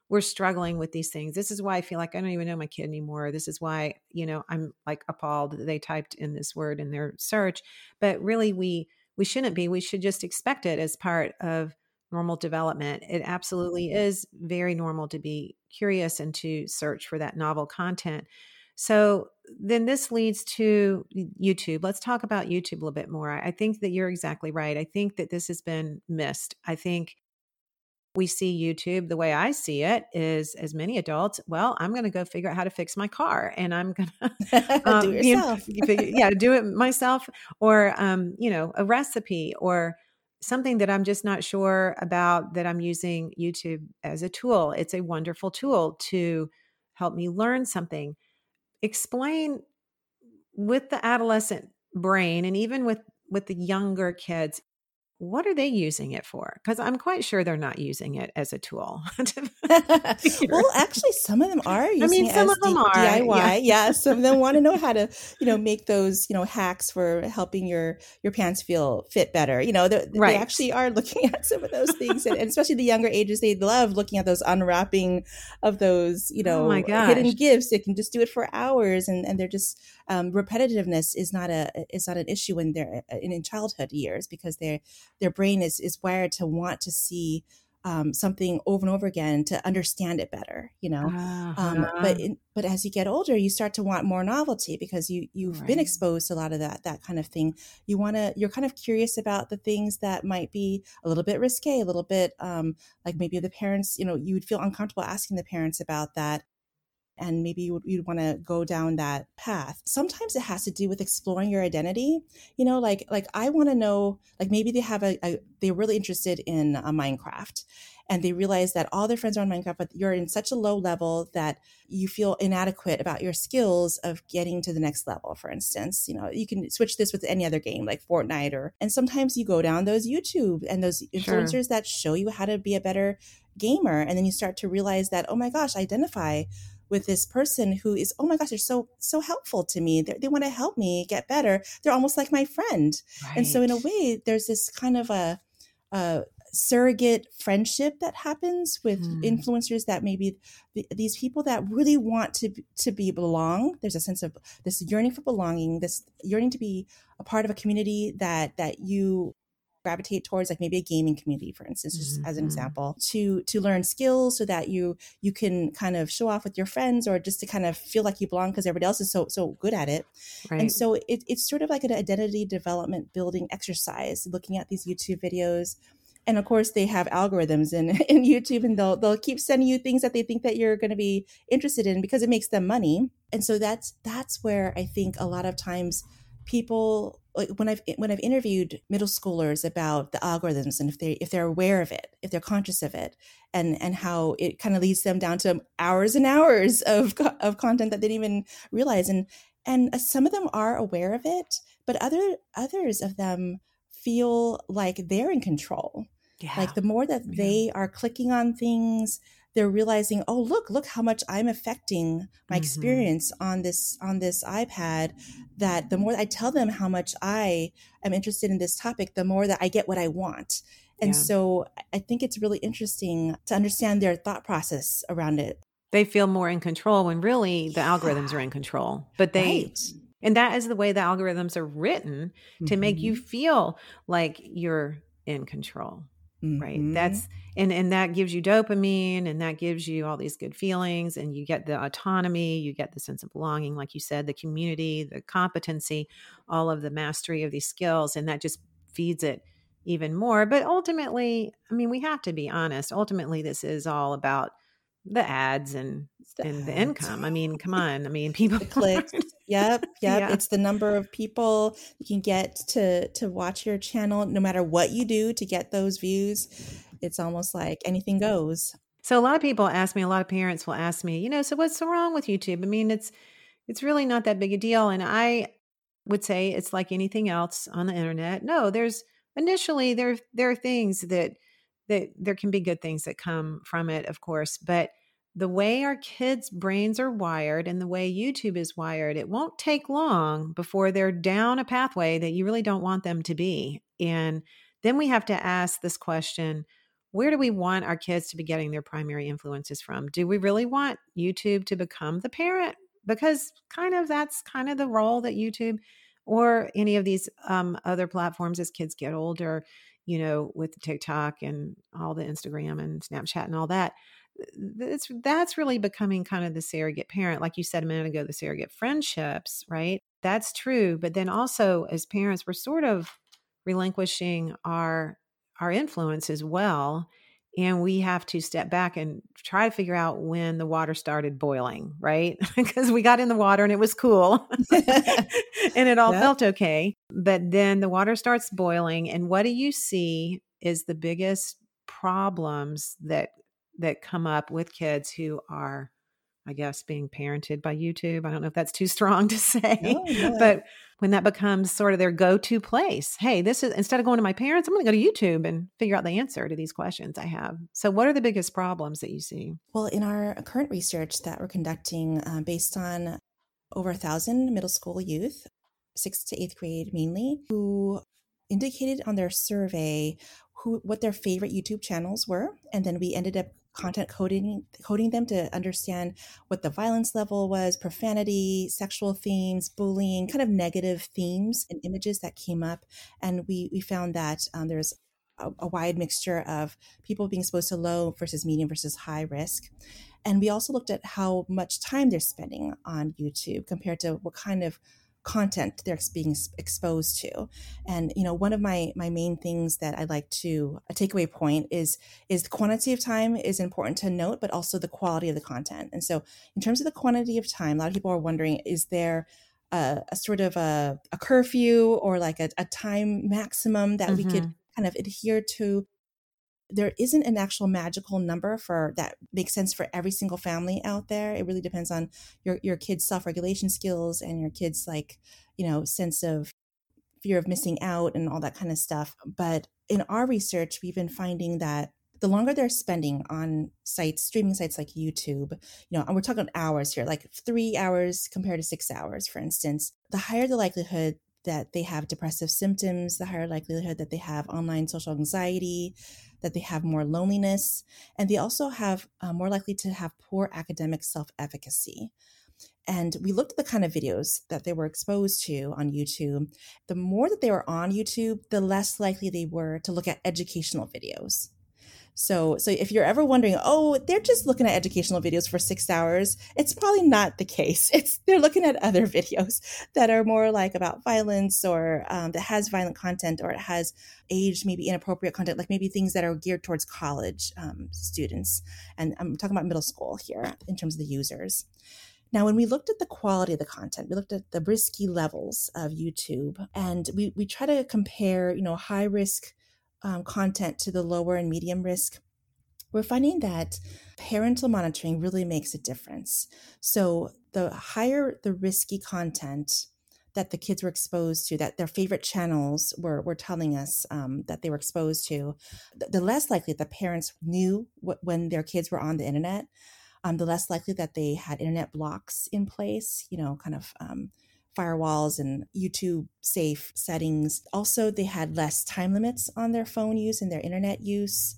[0.09, 1.33] we're struggling with these things.
[1.33, 3.31] This is why i feel like i don't even know my kid anymore.
[3.31, 6.91] This is why you know i'm like appalled that they typed in this word in
[6.91, 7.61] their search.
[7.99, 9.67] But really we we shouldn't be.
[9.67, 11.75] We should just expect it as part of
[12.11, 13.03] normal development.
[13.09, 13.97] It absolutely mm-hmm.
[13.97, 18.27] is very normal to be curious and to search for that novel content
[18.75, 19.27] So
[19.59, 21.05] then this leads to
[21.41, 21.83] YouTube.
[21.83, 23.29] Let's talk about YouTube a little bit more.
[23.31, 24.77] I think that you're exactly right.
[24.77, 26.55] I think that this has been missed.
[26.65, 27.15] I think
[28.15, 32.03] we see YouTube the way I see it is as many adults, well, I'm going
[32.03, 35.11] to go figure out how to fix my car and I'm going to um, do
[35.13, 35.67] it yourself.
[35.67, 37.27] You know, yeah, do it myself
[37.59, 39.95] or, um, you know, a recipe or
[40.41, 44.73] something that I'm just not sure about that I'm using YouTube as a tool.
[44.73, 46.49] It's a wonderful tool to
[46.93, 48.15] help me learn something.
[48.83, 49.63] Explain
[50.55, 52.99] with the adolescent brain and even with
[53.29, 54.61] with the younger kids
[55.19, 56.59] what are they using it for?
[56.63, 59.01] Because I'm quite sure they're not using it as a tool.
[59.69, 63.37] well, actually, some of them are using I mean, some of them D- are DIY.
[63.37, 63.55] Yeah.
[63.55, 63.91] yeah.
[63.91, 66.91] some of them want to know how to, you know, make those, you know, hacks
[66.91, 69.61] for helping your your pants feel fit better.
[69.61, 70.11] You know, right.
[70.13, 73.39] they actually are looking at some of those things, and, and, especially the younger ages,
[73.39, 75.25] they love looking at those unwrapping
[75.61, 77.69] of those, you oh know, oh hidden gifts.
[77.69, 81.49] They can just do it for hours, and and they're just um, repetitiveness is not
[81.49, 84.79] a is not an issue when they're in, in childhood years because their
[85.23, 87.45] their brain is is wired to want to see
[87.85, 91.07] um, something over and over again to understand it better, you know.
[91.07, 91.53] Uh-huh.
[91.57, 95.09] Um, but in, but as you get older, you start to want more novelty because
[95.09, 95.67] you you've right.
[95.67, 97.55] been exposed to a lot of that that kind of thing.
[97.85, 101.23] You want to you're kind of curious about the things that might be a little
[101.23, 102.75] bit risque, a little bit um,
[103.05, 106.43] like maybe the parents, you know, you would feel uncomfortable asking the parents about that
[107.17, 110.71] and maybe you would, you'd want to go down that path sometimes it has to
[110.71, 112.19] do with exploring your identity
[112.57, 115.73] you know like like i want to know like maybe they have a, a, they're
[115.73, 117.63] really interested in a minecraft
[118.09, 120.55] and they realize that all their friends are on minecraft but you're in such a
[120.55, 125.35] low level that you feel inadequate about your skills of getting to the next level
[125.35, 128.73] for instance you know you can switch this with any other game like fortnite or
[128.81, 131.63] and sometimes you go down those youtube and those influencers sure.
[131.69, 133.17] that show you how to be a better
[133.57, 136.43] gamer and then you start to realize that oh my gosh identify
[136.89, 140.17] with this person who is oh my gosh they're so so helpful to me they're,
[140.19, 143.37] they want to help me get better they're almost like my friend right.
[143.37, 145.39] and so in a way there's this kind of a,
[145.91, 149.21] a surrogate friendship that happens with hmm.
[149.21, 150.37] influencers that maybe
[150.75, 154.81] th- these people that really want to to be belong there's a sense of this
[154.83, 156.85] yearning for belonging this yearning to be
[157.19, 159.33] a part of a community that that you
[159.83, 162.29] gravitate towards like maybe a gaming community for instance just mm-hmm.
[162.29, 162.47] as an mm-hmm.
[162.47, 166.57] example to to learn skills so that you you can kind of show off with
[166.57, 169.11] your friends or just to kind of feel like you belong because everybody else is
[169.11, 170.05] so so good at it
[170.49, 170.61] right.
[170.61, 174.85] and so it, it's sort of like an identity development building exercise looking at these
[174.85, 175.75] youtube videos
[176.25, 179.77] and of course they have algorithms in, in youtube and they'll they'll keep sending you
[179.77, 182.65] things that they think that you're going to be interested in because it makes them
[182.65, 186.03] money and so that's that's where i think a lot of times
[186.45, 191.13] people like when I've when I've interviewed middle schoolers about the algorithms and if they
[191.13, 193.15] if they're aware of it, if they're conscious of it,
[193.53, 197.57] and and how it kind of leads them down to hours and hours of of
[197.57, 199.27] content that they didn't even realize, and
[199.65, 204.59] and uh, some of them are aware of it, but other others of them feel
[204.67, 206.05] like they're in control.
[206.39, 206.53] Yeah.
[206.57, 207.43] Like the more that yeah.
[207.43, 209.19] they are clicking on things,
[209.55, 212.63] they're realizing oh look look how much i'm affecting my mm-hmm.
[212.63, 215.11] experience on this on this ipad
[215.57, 217.71] that the more i tell them how much i
[218.03, 220.61] am interested in this topic the more that i get what i want
[221.01, 221.19] and yeah.
[221.19, 226.27] so i think it's really interesting to understand their thought process around it they feel
[226.27, 227.97] more in control when really the yeah.
[227.97, 229.79] algorithms are in control but they right.
[230.21, 232.79] and that is the way the algorithms are written to mm-hmm.
[232.79, 233.23] make you mm-hmm.
[233.23, 236.03] feel like you're in control
[236.43, 236.61] mm-hmm.
[236.61, 240.55] right that's and and that gives you dopamine and that gives you all these good
[240.55, 244.27] feelings and you get the autonomy you get the sense of belonging like you said
[244.27, 246.07] the community the competency
[246.49, 248.59] all of the mastery of these skills and that just
[248.91, 249.43] feeds it
[249.85, 254.13] even more but ultimately i mean we have to be honest ultimately this is all
[254.13, 254.51] about
[255.05, 256.65] the ads and the and ads.
[256.65, 257.25] the income.
[257.25, 258.05] I mean, come on.
[258.05, 259.09] I mean, people click.
[259.13, 259.85] Yep, yep.
[260.01, 260.33] Yeah.
[260.33, 264.63] It's the number of people you can get to to watch your channel, no matter
[264.63, 266.47] what you do to get those views.
[267.01, 268.75] It's almost like anything goes.
[269.01, 270.01] So a lot of people ask me.
[270.01, 272.63] A lot of parents will ask me, you know, so what's so wrong with YouTube?
[272.63, 273.11] I mean, it's
[273.67, 275.47] it's really not that big a deal, and I
[276.05, 278.43] would say it's like anything else on the internet.
[278.43, 279.03] No, there's
[279.35, 281.33] initially there there are things that
[281.87, 284.91] that there can be good things that come from it, of course, but
[285.35, 289.57] the way our kids' brains are wired and the way YouTube is wired, it won't
[289.57, 293.81] take long before they're down a pathway that you really don't want them to be.
[293.99, 294.43] And
[294.83, 296.65] then we have to ask this question
[297.11, 300.07] where do we want our kids to be getting their primary influences from?
[300.07, 302.75] Do we really want YouTube to become the parent?
[303.05, 305.77] Because kind of that's kind of the role that YouTube
[306.25, 309.63] or any of these um, other platforms as kids get older
[310.05, 313.93] you know, with TikTok and all the Instagram and Snapchat and all that,
[314.57, 317.41] that's that's really becoming kind of the surrogate parent.
[317.41, 320.01] Like you said a minute ago the surrogate friendships right?
[320.21, 323.11] That's true but then also as parents we're sort of
[323.65, 325.17] relinquishing our
[325.59, 327.09] our influence as well
[327.57, 331.37] and we have to step back and try to figure out when the water started
[331.37, 336.13] boiling right because we got in the water and it was cool and it all
[336.13, 336.21] yep.
[336.21, 340.95] felt okay but then the water starts boiling and what do you see is the
[340.95, 343.29] biggest problems that
[343.79, 345.91] that come up with kids who are
[346.47, 348.25] I guess being parented by YouTube.
[348.25, 350.39] I don't know if that's too strong to say, no, no.
[350.39, 350.63] but
[350.99, 354.23] when that becomes sort of their go-to place, hey, this is instead of going to
[354.23, 356.71] my parents, I'm going to go to YouTube and figure out the answer to these
[356.71, 357.57] questions I have.
[357.73, 359.55] So, what are the biggest problems that you see?
[359.73, 363.19] Well, in our current research that we're conducting, uh, based on
[363.75, 365.47] over a thousand middle school youth,
[365.95, 368.01] sixth to eighth grade mainly, who
[368.49, 370.17] indicated on their survey
[370.63, 375.09] who what their favorite YouTube channels were, and then we ended up content coding coding
[375.09, 376.13] them to understand
[376.47, 382.19] what the violence level was, profanity, sexual themes, bullying, kind of negative themes and images
[382.19, 382.85] that came up,
[383.21, 384.93] and we we found that um, there's
[385.39, 389.69] a, a wide mixture of people being exposed to low versus medium versus high risk.
[390.25, 394.33] And we also looked at how much time they're spending on YouTube compared to what
[394.33, 394.79] kind of
[395.23, 397.47] content they're being exposed to
[397.87, 401.29] and you know one of my my main things that i like to a takeaway
[401.29, 405.29] point is is the quantity of time is important to note but also the quality
[405.29, 406.23] of the content and so
[406.55, 409.25] in terms of the quantity of time a lot of people are wondering is there
[409.71, 414.17] a, a sort of a, a, curfew or like a, a time maximum that mm-hmm.
[414.17, 414.73] we could mm-hmm.
[414.75, 415.87] kind of adhere to
[416.73, 421.07] there isn't an actual magical number for that makes sense for every single family out
[421.07, 421.33] there.
[421.35, 422.09] It really depends on
[422.43, 425.19] your your kids' self-regulation skills and your kids' like,
[425.57, 426.51] you know, sense of
[427.21, 429.15] fear of missing out and all that kind of stuff.
[429.25, 434.53] But in our research, we've been finding that the longer they're spending on sites, streaming
[434.53, 435.51] sites like YouTube,
[435.89, 439.39] you know, and we're talking hours here, like three hours compared to six hours, for
[439.39, 444.17] instance, the higher the likelihood that they have depressive symptoms, the higher likelihood that they
[444.17, 445.95] have online social anxiety,
[446.41, 447.83] that they have more loneliness,
[448.17, 452.11] and they also have uh, more likely to have poor academic self efficacy.
[452.87, 456.53] And we looked at the kind of videos that they were exposed to on YouTube.
[456.87, 460.19] The more that they were on YouTube, the less likely they were to look at
[460.25, 461.49] educational videos.
[462.15, 465.89] So, so if you're ever wondering, oh, they're just looking at educational videos for six
[465.89, 467.89] hours, it's probably not the case.
[468.03, 469.61] It's they're looking at other videos
[469.95, 473.93] that are more like about violence or um, that has violent content or it has
[474.29, 478.61] age, maybe inappropriate content, like maybe things that are geared towards college um, students.
[478.97, 481.65] And I'm talking about middle school here in terms of the users.
[482.33, 485.07] Now, when we looked at the quality of the content, we looked at the risky
[485.07, 489.53] levels of YouTube, and we we try to compare, you know, high risk
[490.03, 492.19] um, content to the lower and medium risk,
[492.91, 493.79] we're finding that
[494.17, 496.47] parental monitoring really makes a difference.
[496.79, 499.87] So, the higher the risky content
[500.33, 504.43] that the kids were exposed to, that their favorite channels were, were telling us um,
[504.47, 505.55] that they were exposed to,
[505.95, 509.65] the, less likely the parents knew what, when their kids were on the internet,
[510.23, 513.93] um, the less likely that they had internet blocks in place, you know, kind of
[513.99, 514.31] um,
[514.77, 517.63] firewalls and YouTube safe settings.
[517.71, 521.55] Also, they had less time limits on their phone use and their internet use.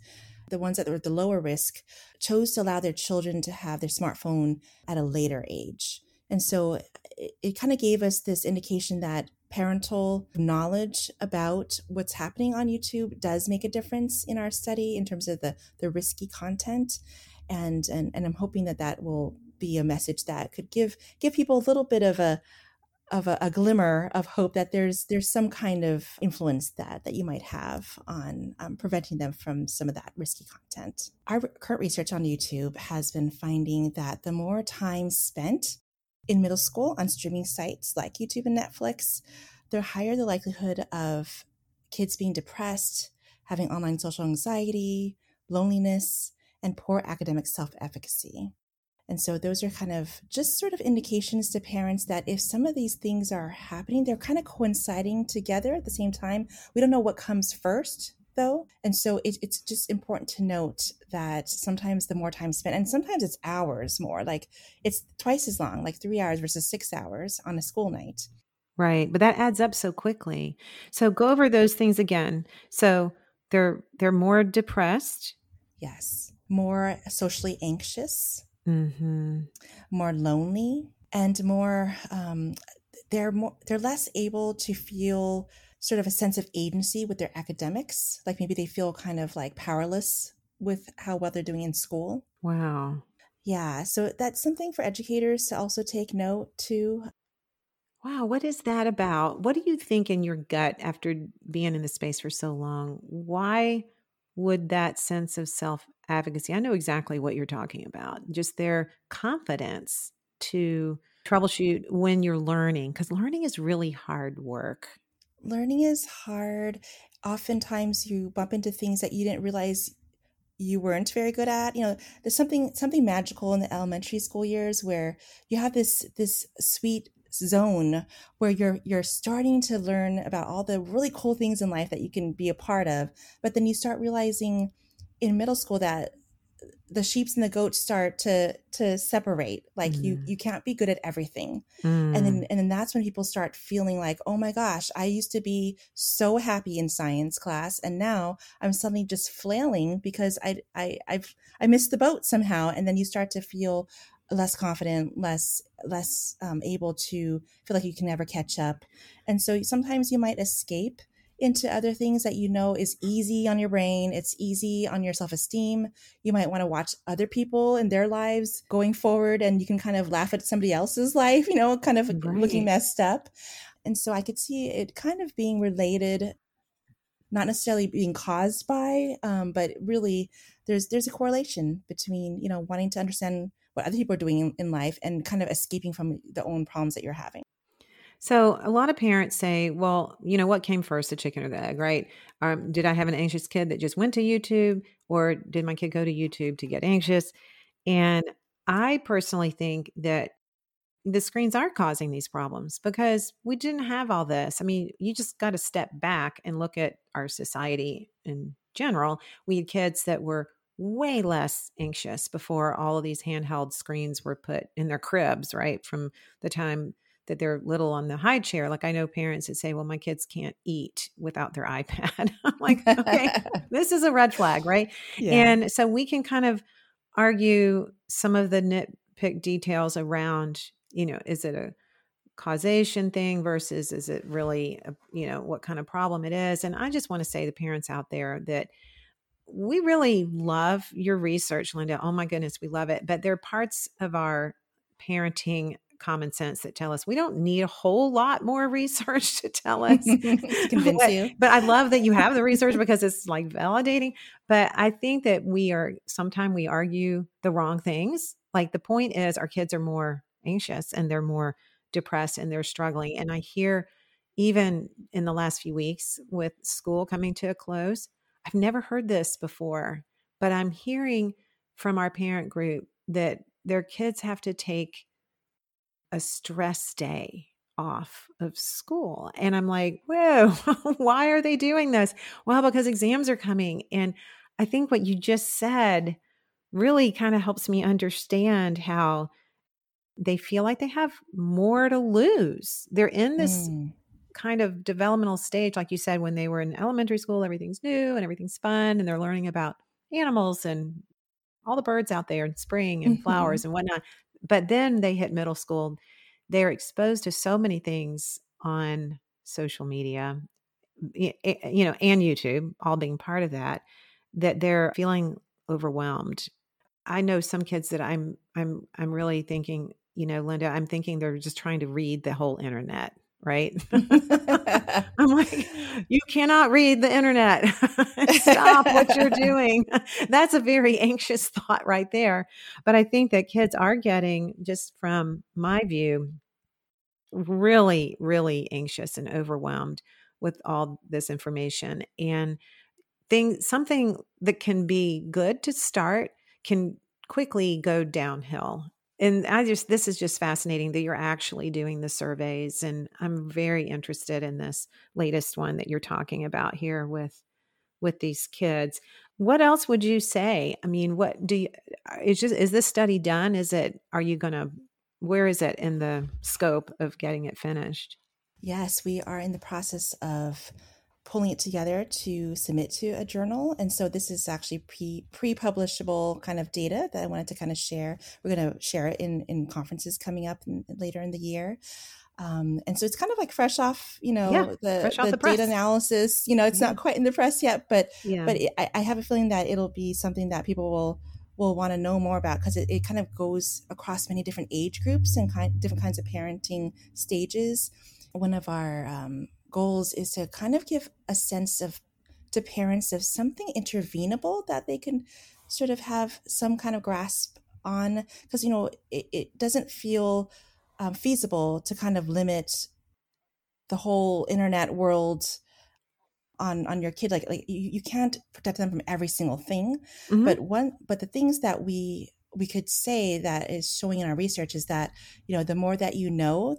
[0.49, 1.81] The ones that were the lower risk
[2.19, 6.01] chose to allow their children to have their smartphone at a later age.
[6.29, 6.75] And so
[7.17, 12.67] it, it kind of gave us this indication that parental knowledge about what's happening on
[12.67, 16.99] YouTube does make a difference in our study in terms of the, the risky content.
[17.49, 21.33] And, and, and I'm hoping that that will be a message that could give give
[21.33, 22.41] people a little bit of a
[23.15, 27.13] of a, a, glimmer of hope that there's there's some kind of influence that that
[27.13, 31.11] you might have on um, preventing them from some of that risky content.
[31.27, 35.77] Our current research on YouTube has been finding that the more time spent
[36.27, 39.21] in middle school on streaming sites like YouTube and Netflix,
[39.69, 41.45] the higher the likelihood of
[41.91, 43.11] kids being depressed,
[43.45, 45.15] having online social anxiety,
[45.49, 48.51] loneliness, and poor academic self efficacy.
[49.07, 52.65] And so those are kind of just sort of indications to parents that if some
[52.65, 56.47] of these things are happening, they're kind of coinciding together at the same time.
[56.73, 58.67] We don't know what comes first though.
[58.83, 62.87] And so it, it's just important to note that sometimes the more time spent, and
[62.87, 64.47] sometimes it's hours more, like
[64.83, 68.27] it's twice as long, like three hours versus six hours on a school night.
[68.77, 69.09] Right.
[69.09, 70.57] But that adds up so quickly.
[70.91, 72.45] So go over those things again.
[72.69, 73.13] So
[73.51, 75.35] they're they're more depressed.
[75.79, 76.33] Yes.
[76.49, 79.41] More socially anxious mm-hmm.
[79.91, 82.55] more lonely, and more um,
[83.11, 85.49] they're more they're less able to feel
[85.79, 88.21] sort of a sense of agency with their academics.
[88.25, 92.25] Like maybe they feel kind of like powerless with how well they're doing in school.
[92.41, 93.03] Wow.
[93.45, 97.03] Yeah, so that's something for educators to also take note too.
[98.03, 99.41] Wow, what is that about?
[99.41, 101.15] What do you think in your gut after
[101.49, 102.99] being in the space for so long?
[103.01, 103.85] Why
[104.35, 106.53] would that sense of self advocacy?
[106.53, 108.29] I know exactly what you're talking about.
[108.31, 114.99] Just their confidence to troubleshoot when you're learning, because learning is really hard work.
[115.43, 116.79] Learning is hard.
[117.25, 119.95] Oftentimes, you bump into things that you didn't realize
[120.57, 124.45] you weren't very good at you know there's something something magical in the elementary school
[124.45, 125.17] years where
[125.49, 128.05] you have this this sweet zone
[128.37, 132.01] where you're you're starting to learn about all the really cool things in life that
[132.01, 133.09] you can be a part of
[133.41, 134.71] but then you start realizing
[135.21, 136.11] in middle school that
[136.89, 140.03] the sheeps and the goats start to to separate like mm.
[140.03, 142.15] you you can't be good at everything mm.
[142.15, 142.45] and then mm.
[142.49, 145.77] and then that's when people start feeling like oh my gosh i used to be
[145.93, 151.33] so happy in science class and now i'm suddenly just flailing because i i i've
[151.59, 153.89] i missed the boat somehow and then you start to feel
[154.31, 158.85] less confident less less um, able to feel like you can never catch up
[159.27, 161.01] and so sometimes you might escape
[161.39, 165.13] into other things that you know is easy on your brain, it's easy on your
[165.13, 165.87] self esteem.
[166.23, 169.79] You might want to watch other people and their lives going forward, and you can
[169.79, 172.37] kind of laugh at somebody else's life, you know, kind of right.
[172.37, 173.29] looking messed up.
[173.83, 176.33] And so I could see it kind of being related,
[177.31, 180.29] not necessarily being caused by, um, but really
[180.67, 184.39] there's there's a correlation between you know wanting to understand what other people are doing
[184.39, 187.43] in, in life and kind of escaping from the own problems that you're having.
[188.25, 191.49] So a lot of parents say, well, you know, what came first, the chicken or
[191.49, 192.07] the egg, right?
[192.41, 195.75] Um, did I have an anxious kid that just went to YouTube or did my
[195.75, 197.31] kid go to YouTube to get anxious?
[197.85, 198.23] And
[198.65, 200.31] I personally think that
[201.05, 204.59] the screens are causing these problems because we didn't have all this.
[204.59, 209.19] I mean, you just got to step back and look at our society in general.
[209.45, 214.35] We had kids that were way less anxious before all of these handheld screens were
[214.35, 215.85] put in their cribs, right?
[215.85, 216.11] From
[216.41, 216.95] the time
[217.27, 218.69] that they're little on the high chair.
[218.69, 222.31] Like I know parents that say, well, my kids can't eat without their iPad.
[222.43, 223.29] I'm like, okay,
[223.69, 224.91] this is a red flag, right?
[225.17, 225.33] Yeah.
[225.33, 226.63] And so we can kind of
[227.15, 230.61] argue some of the nitpick details around,
[230.91, 231.73] you know, is it a
[232.35, 236.63] causation thing versus is it really, a, you know, what kind of problem it is?
[236.63, 238.67] And I just want to say to parents out there that
[239.47, 241.99] we really love your research, Linda.
[242.01, 243.05] Oh my goodness, we love it.
[243.05, 244.55] But there are parts of our
[244.99, 247.07] parenting common sense that tell us.
[247.07, 250.03] We don't need a whole lot more research to tell us
[250.69, 251.31] convince but, you.
[251.37, 254.13] but i love that you have the research because it's like validating
[254.47, 258.35] but i think that we are sometimes we argue the wrong things.
[258.53, 261.57] Like the point is our kids are more anxious and they're more
[261.91, 263.87] depressed and they're struggling and i hear
[264.37, 268.09] even in the last few weeks with school coming to a close
[268.45, 270.03] i've never heard this before
[270.39, 271.33] but i'm hearing
[271.75, 275.05] from our parent group that their kids have to take
[276.11, 279.31] a stress day off of school.
[279.35, 280.49] And I'm like, whoa,
[280.97, 282.13] why are they doing this?
[282.45, 283.83] Well, because exams are coming.
[283.91, 284.13] And
[284.57, 286.17] I think what you just said
[286.71, 289.29] really kind of helps me understand how
[290.17, 292.87] they feel like they have more to lose.
[292.91, 293.93] They're in this mm.
[294.33, 298.15] kind of developmental stage, like you said, when they were in elementary school, everything's new
[298.15, 299.75] and everything's fun, and they're learning about
[300.13, 301.03] animals and
[301.65, 303.67] all the birds out there and spring and flowers mm-hmm.
[303.67, 304.03] and whatnot.
[304.47, 305.97] But then they hit middle school.
[306.49, 310.41] They're exposed to so many things on social media,
[311.13, 311.33] you
[311.85, 313.81] know, and YouTube, all being part of that,
[314.35, 316.47] that they're feeling overwhelmed.
[317.05, 321.19] I know some kids that I'm I'm I'm really thinking, you know, Linda, I'm thinking
[321.19, 323.13] they're just trying to read the whole internet
[323.45, 323.73] right?
[323.91, 325.67] I'm like,
[326.09, 327.67] you cannot read the internet.
[328.31, 329.85] Stop what you're doing.
[330.29, 332.47] That's a very anxious thought right there.
[332.83, 336.33] But I think that kids are getting, just from my view,
[337.31, 340.01] really, really anxious and overwhelmed
[340.41, 342.03] with all this information.
[342.19, 342.57] And
[343.29, 346.31] thing something that can be good to start
[346.63, 348.85] can quickly go downhill
[349.19, 353.49] and I just this is just fascinating that you're actually doing the surveys and I'm
[353.49, 357.41] very interested in this latest one that you're talking about here with
[358.01, 359.01] with these kids.
[359.37, 360.75] What else would you say?
[360.83, 361.69] I mean, what do you
[362.11, 363.55] uh, is just is this study done?
[363.55, 364.71] Is it are you going to
[365.19, 368.17] where is it in the scope of getting it finished?
[368.61, 370.71] Yes, we are in the process of
[371.25, 373.75] pulling it together to submit to a journal.
[373.79, 377.55] And so this is actually pre pre publishable kind of data that I wanted to
[377.55, 378.17] kind of share.
[378.43, 381.77] We're going to share it in in conferences coming up in, later in the year.
[382.37, 385.37] Um, and so it's kind of like fresh off, you know, yeah, the, the, the
[385.37, 386.43] data analysis.
[386.47, 386.87] You know, it's yeah.
[386.87, 388.45] not quite in the press yet, but yeah.
[388.45, 391.19] but it, I, I have a feeling that it'll be something that people will
[391.57, 394.67] will want to know more about because it, it kind of goes across many different
[394.71, 397.89] age groups and kind different kinds of parenting stages.
[398.33, 401.99] One of our um, goals is to kind of give a sense of
[402.51, 405.25] to parents of something intervenable that they can
[405.67, 408.23] sort of have some kind of grasp on.
[408.43, 410.49] Because you know it, it doesn't feel
[411.01, 412.71] um, feasible to kind of limit
[413.89, 415.43] the whole internet world
[416.57, 417.31] on on your kid.
[417.31, 419.97] Like like you, you can't protect them from every single thing.
[420.29, 420.45] Mm-hmm.
[420.45, 424.35] but one but the things that we we could say that is showing in our
[424.45, 425.11] research is that
[425.47, 426.77] you know the more that you know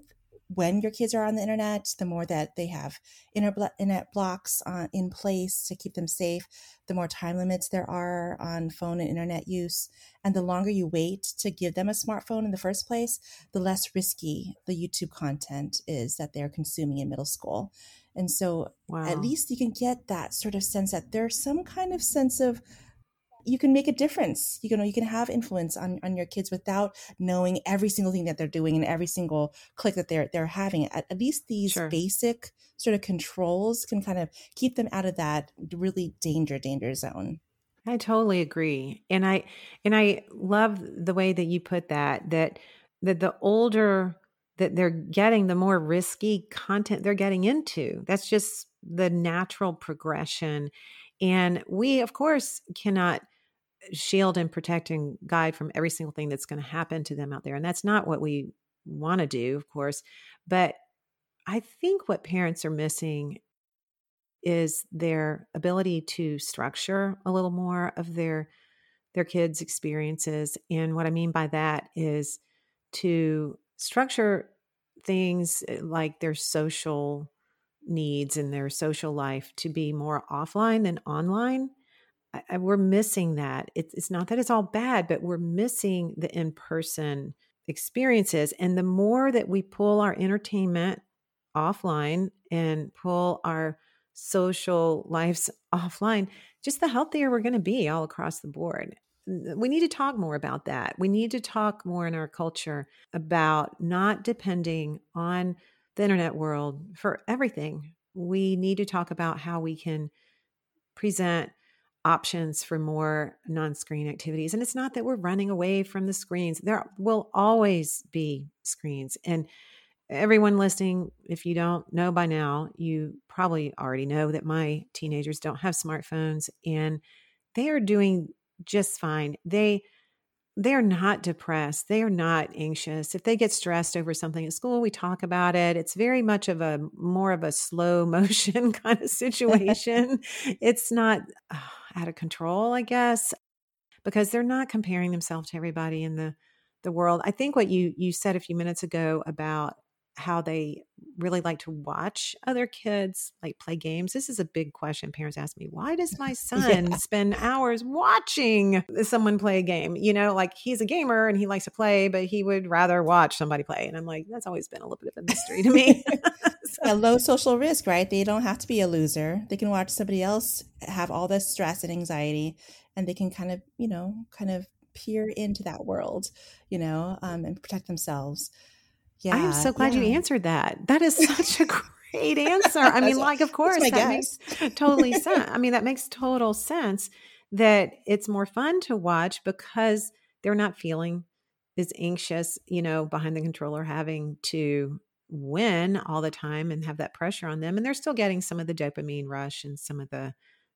[0.49, 2.99] when your kids are on the internet, the more that they have
[3.35, 6.47] internet blocks uh, in place to keep them safe,
[6.87, 9.89] the more time limits there are on phone and internet use.
[10.23, 13.19] And the longer you wait to give them a smartphone in the first place,
[13.53, 17.73] the less risky the YouTube content is that they're consuming in middle school.
[18.15, 19.07] And so wow.
[19.07, 22.41] at least you can get that sort of sense that there's some kind of sense
[22.41, 22.63] of
[23.47, 24.59] you can make a difference.
[24.63, 28.25] You know, you can have influence on, on your kids without knowing every single thing
[28.25, 30.87] that they're doing and every single click that they're they're having.
[30.89, 31.89] At, at least these sure.
[31.89, 36.95] basic sort of controls can kind of keep them out of that really danger danger
[36.95, 37.41] zone.
[37.87, 39.05] I totally agree.
[39.09, 39.45] And I
[39.85, 42.59] and I love the way that you put that that
[43.03, 44.17] that the older
[44.59, 48.03] that they're getting the more risky content they're getting into.
[48.07, 50.71] That's just the natural progression.
[51.21, 53.23] And we of course cannot
[53.93, 57.33] shield and protect and guide from every single thing that's going to happen to them
[57.33, 57.55] out there.
[57.55, 58.51] And that's not what we
[58.85, 60.03] want to do, of course.
[60.47, 60.75] But
[61.47, 63.39] I think what parents are missing
[64.43, 68.49] is their ability to structure a little more of their
[69.15, 70.59] their kids' experiences.
[70.71, 72.39] And what I mean by that is
[72.93, 74.51] to structure
[75.05, 77.31] things eh, like their social
[77.87, 81.71] needs and their social life to be more offline than online
[82.49, 83.71] I, we're missing that.
[83.75, 87.35] It's, it's not that it's all bad, but we're missing the in person
[87.69, 88.53] experiences.
[88.59, 91.01] And the more that we pull our entertainment
[91.57, 93.79] offline and pull our
[94.13, 96.29] social lives offline,
[96.63, 98.97] just the healthier we're going to be all across the board.
[99.27, 100.95] We need to talk more about that.
[100.99, 105.57] We need to talk more in our culture about not depending on
[105.97, 107.95] the internet world for everything.
[108.15, 110.11] We need to talk about how we can
[110.95, 111.51] present
[112.07, 114.55] options for more non screen activities.
[114.55, 119.19] And it's not that we're running away from the screens, there will always be screens.
[119.25, 119.47] And
[120.09, 125.41] everyone listening, if you don't know by now, you probably already know that my teenagers
[125.41, 127.01] don't have smartphones and
[127.57, 128.29] they are doing
[128.65, 129.35] just fine.
[129.45, 129.83] They
[130.59, 131.89] they're not depressed.
[131.89, 133.15] They are not anxious.
[133.15, 135.77] If they get stressed over something at school, we talk about it.
[135.77, 140.21] It's very much of a more of a slow motion kind of situation.
[140.61, 141.59] it's not uh,
[141.97, 143.35] out of control, I guess,
[144.05, 146.35] because they're not comparing themselves to everybody in the
[146.85, 147.21] the world.
[147.25, 149.77] I think what you you said a few minutes ago about
[150.17, 150.83] how they
[151.19, 154.13] really like to watch other kids like play games.
[154.13, 155.69] This is a big question parents ask me.
[155.71, 156.97] Why does my son yeah.
[156.97, 159.97] spend hours watching someone play a game?
[159.97, 163.03] You know, like he's a gamer and he likes to play, but he would rather
[163.03, 163.87] watch somebody play.
[163.87, 166.05] And I'm like, that's always been a little bit of a mystery to me.
[166.65, 166.83] so.
[166.83, 168.09] A low social risk, right?
[168.09, 169.43] They don't have to be a loser.
[169.49, 172.57] They can watch somebody else have all this stress and anxiety
[172.97, 176.31] and they can kind of, you know, kind of peer into that world,
[176.71, 178.51] you know, um, and protect themselves.
[179.21, 179.37] Yeah.
[179.37, 180.01] I'm so glad yeah.
[180.01, 180.79] you answered that.
[180.87, 181.65] That is such a
[182.13, 182.81] great answer.
[182.81, 184.39] I mean, like, of course, that guess.
[184.61, 185.49] makes totally sense.
[185.51, 187.11] I mean, that makes total sense
[187.53, 191.25] that it's more fun to watch because they're not feeling
[191.79, 196.99] as anxious, you know, behind the controller having to win all the time and have
[196.99, 197.77] that pressure on them.
[197.77, 200.35] And they're still getting some of the dopamine rush and some of the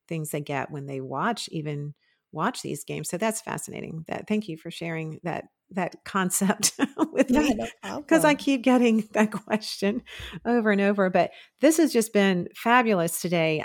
[0.08, 1.94] things they get when they watch even
[2.32, 3.08] watch these games.
[3.08, 4.04] So that's fascinating.
[4.08, 6.72] That thank you for sharing that that concept
[7.12, 10.02] with yeah, me because no I keep getting that question
[10.44, 11.10] over and over.
[11.10, 11.30] But
[11.60, 13.64] this has just been fabulous today.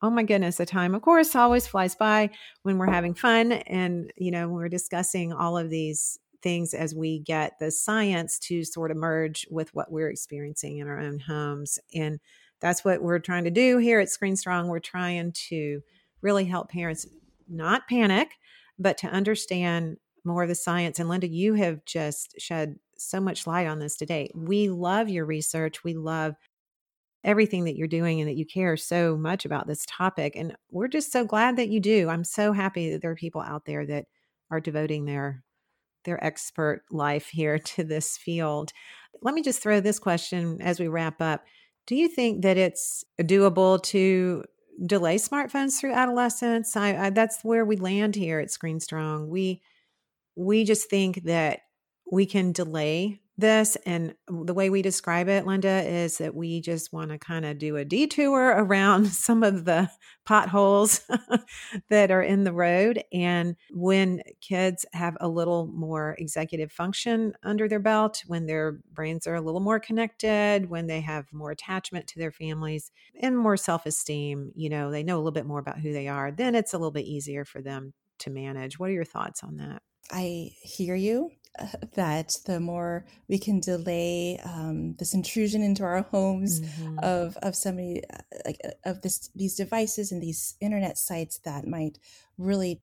[0.00, 2.30] Oh my goodness, the time, of course, always flies by
[2.62, 3.52] when we're having fun.
[3.52, 8.64] And, you know, we're discussing all of these things as we get the science to
[8.64, 11.80] sort of merge with what we're experiencing in our own homes.
[11.92, 12.20] And
[12.60, 14.68] that's what we're trying to do here at ScreenStrong.
[14.68, 15.80] We're trying to
[16.22, 17.06] really help parents
[17.48, 18.32] not panic,
[18.78, 19.96] but to understand
[20.28, 20.98] more of the science.
[20.98, 24.30] And Linda, you have just shed so much light on this today.
[24.34, 25.82] We love your research.
[25.82, 26.34] We love
[27.24, 30.36] everything that you're doing and that you care so much about this topic.
[30.36, 32.08] And we're just so glad that you do.
[32.08, 34.06] I'm so happy that there are people out there that
[34.50, 35.42] are devoting their
[36.04, 38.72] their expert life here to this field.
[39.22, 41.44] Let me just throw this question as we wrap up.
[41.86, 44.44] Do you think that it's doable to
[44.86, 46.76] delay smartphones through adolescence?
[46.76, 49.28] I, I that's where we land here at ScreenStrong.
[49.28, 49.60] We
[50.38, 51.60] we just think that
[52.10, 53.76] we can delay this.
[53.86, 57.58] And the way we describe it, Linda, is that we just want to kind of
[57.58, 59.90] do a detour around some of the
[60.24, 61.02] potholes
[61.90, 63.02] that are in the road.
[63.12, 69.26] And when kids have a little more executive function under their belt, when their brains
[69.26, 73.56] are a little more connected, when they have more attachment to their families and more
[73.56, 76.54] self esteem, you know, they know a little bit more about who they are, then
[76.54, 78.78] it's a little bit easier for them to manage.
[78.78, 79.82] What are your thoughts on that?
[80.10, 81.30] I hear you
[81.94, 86.98] that the more we can delay um, this intrusion into our homes mm-hmm.
[87.00, 91.66] of of somebody uh, like uh, of this these devices and these internet sites that
[91.66, 91.98] might
[92.36, 92.80] really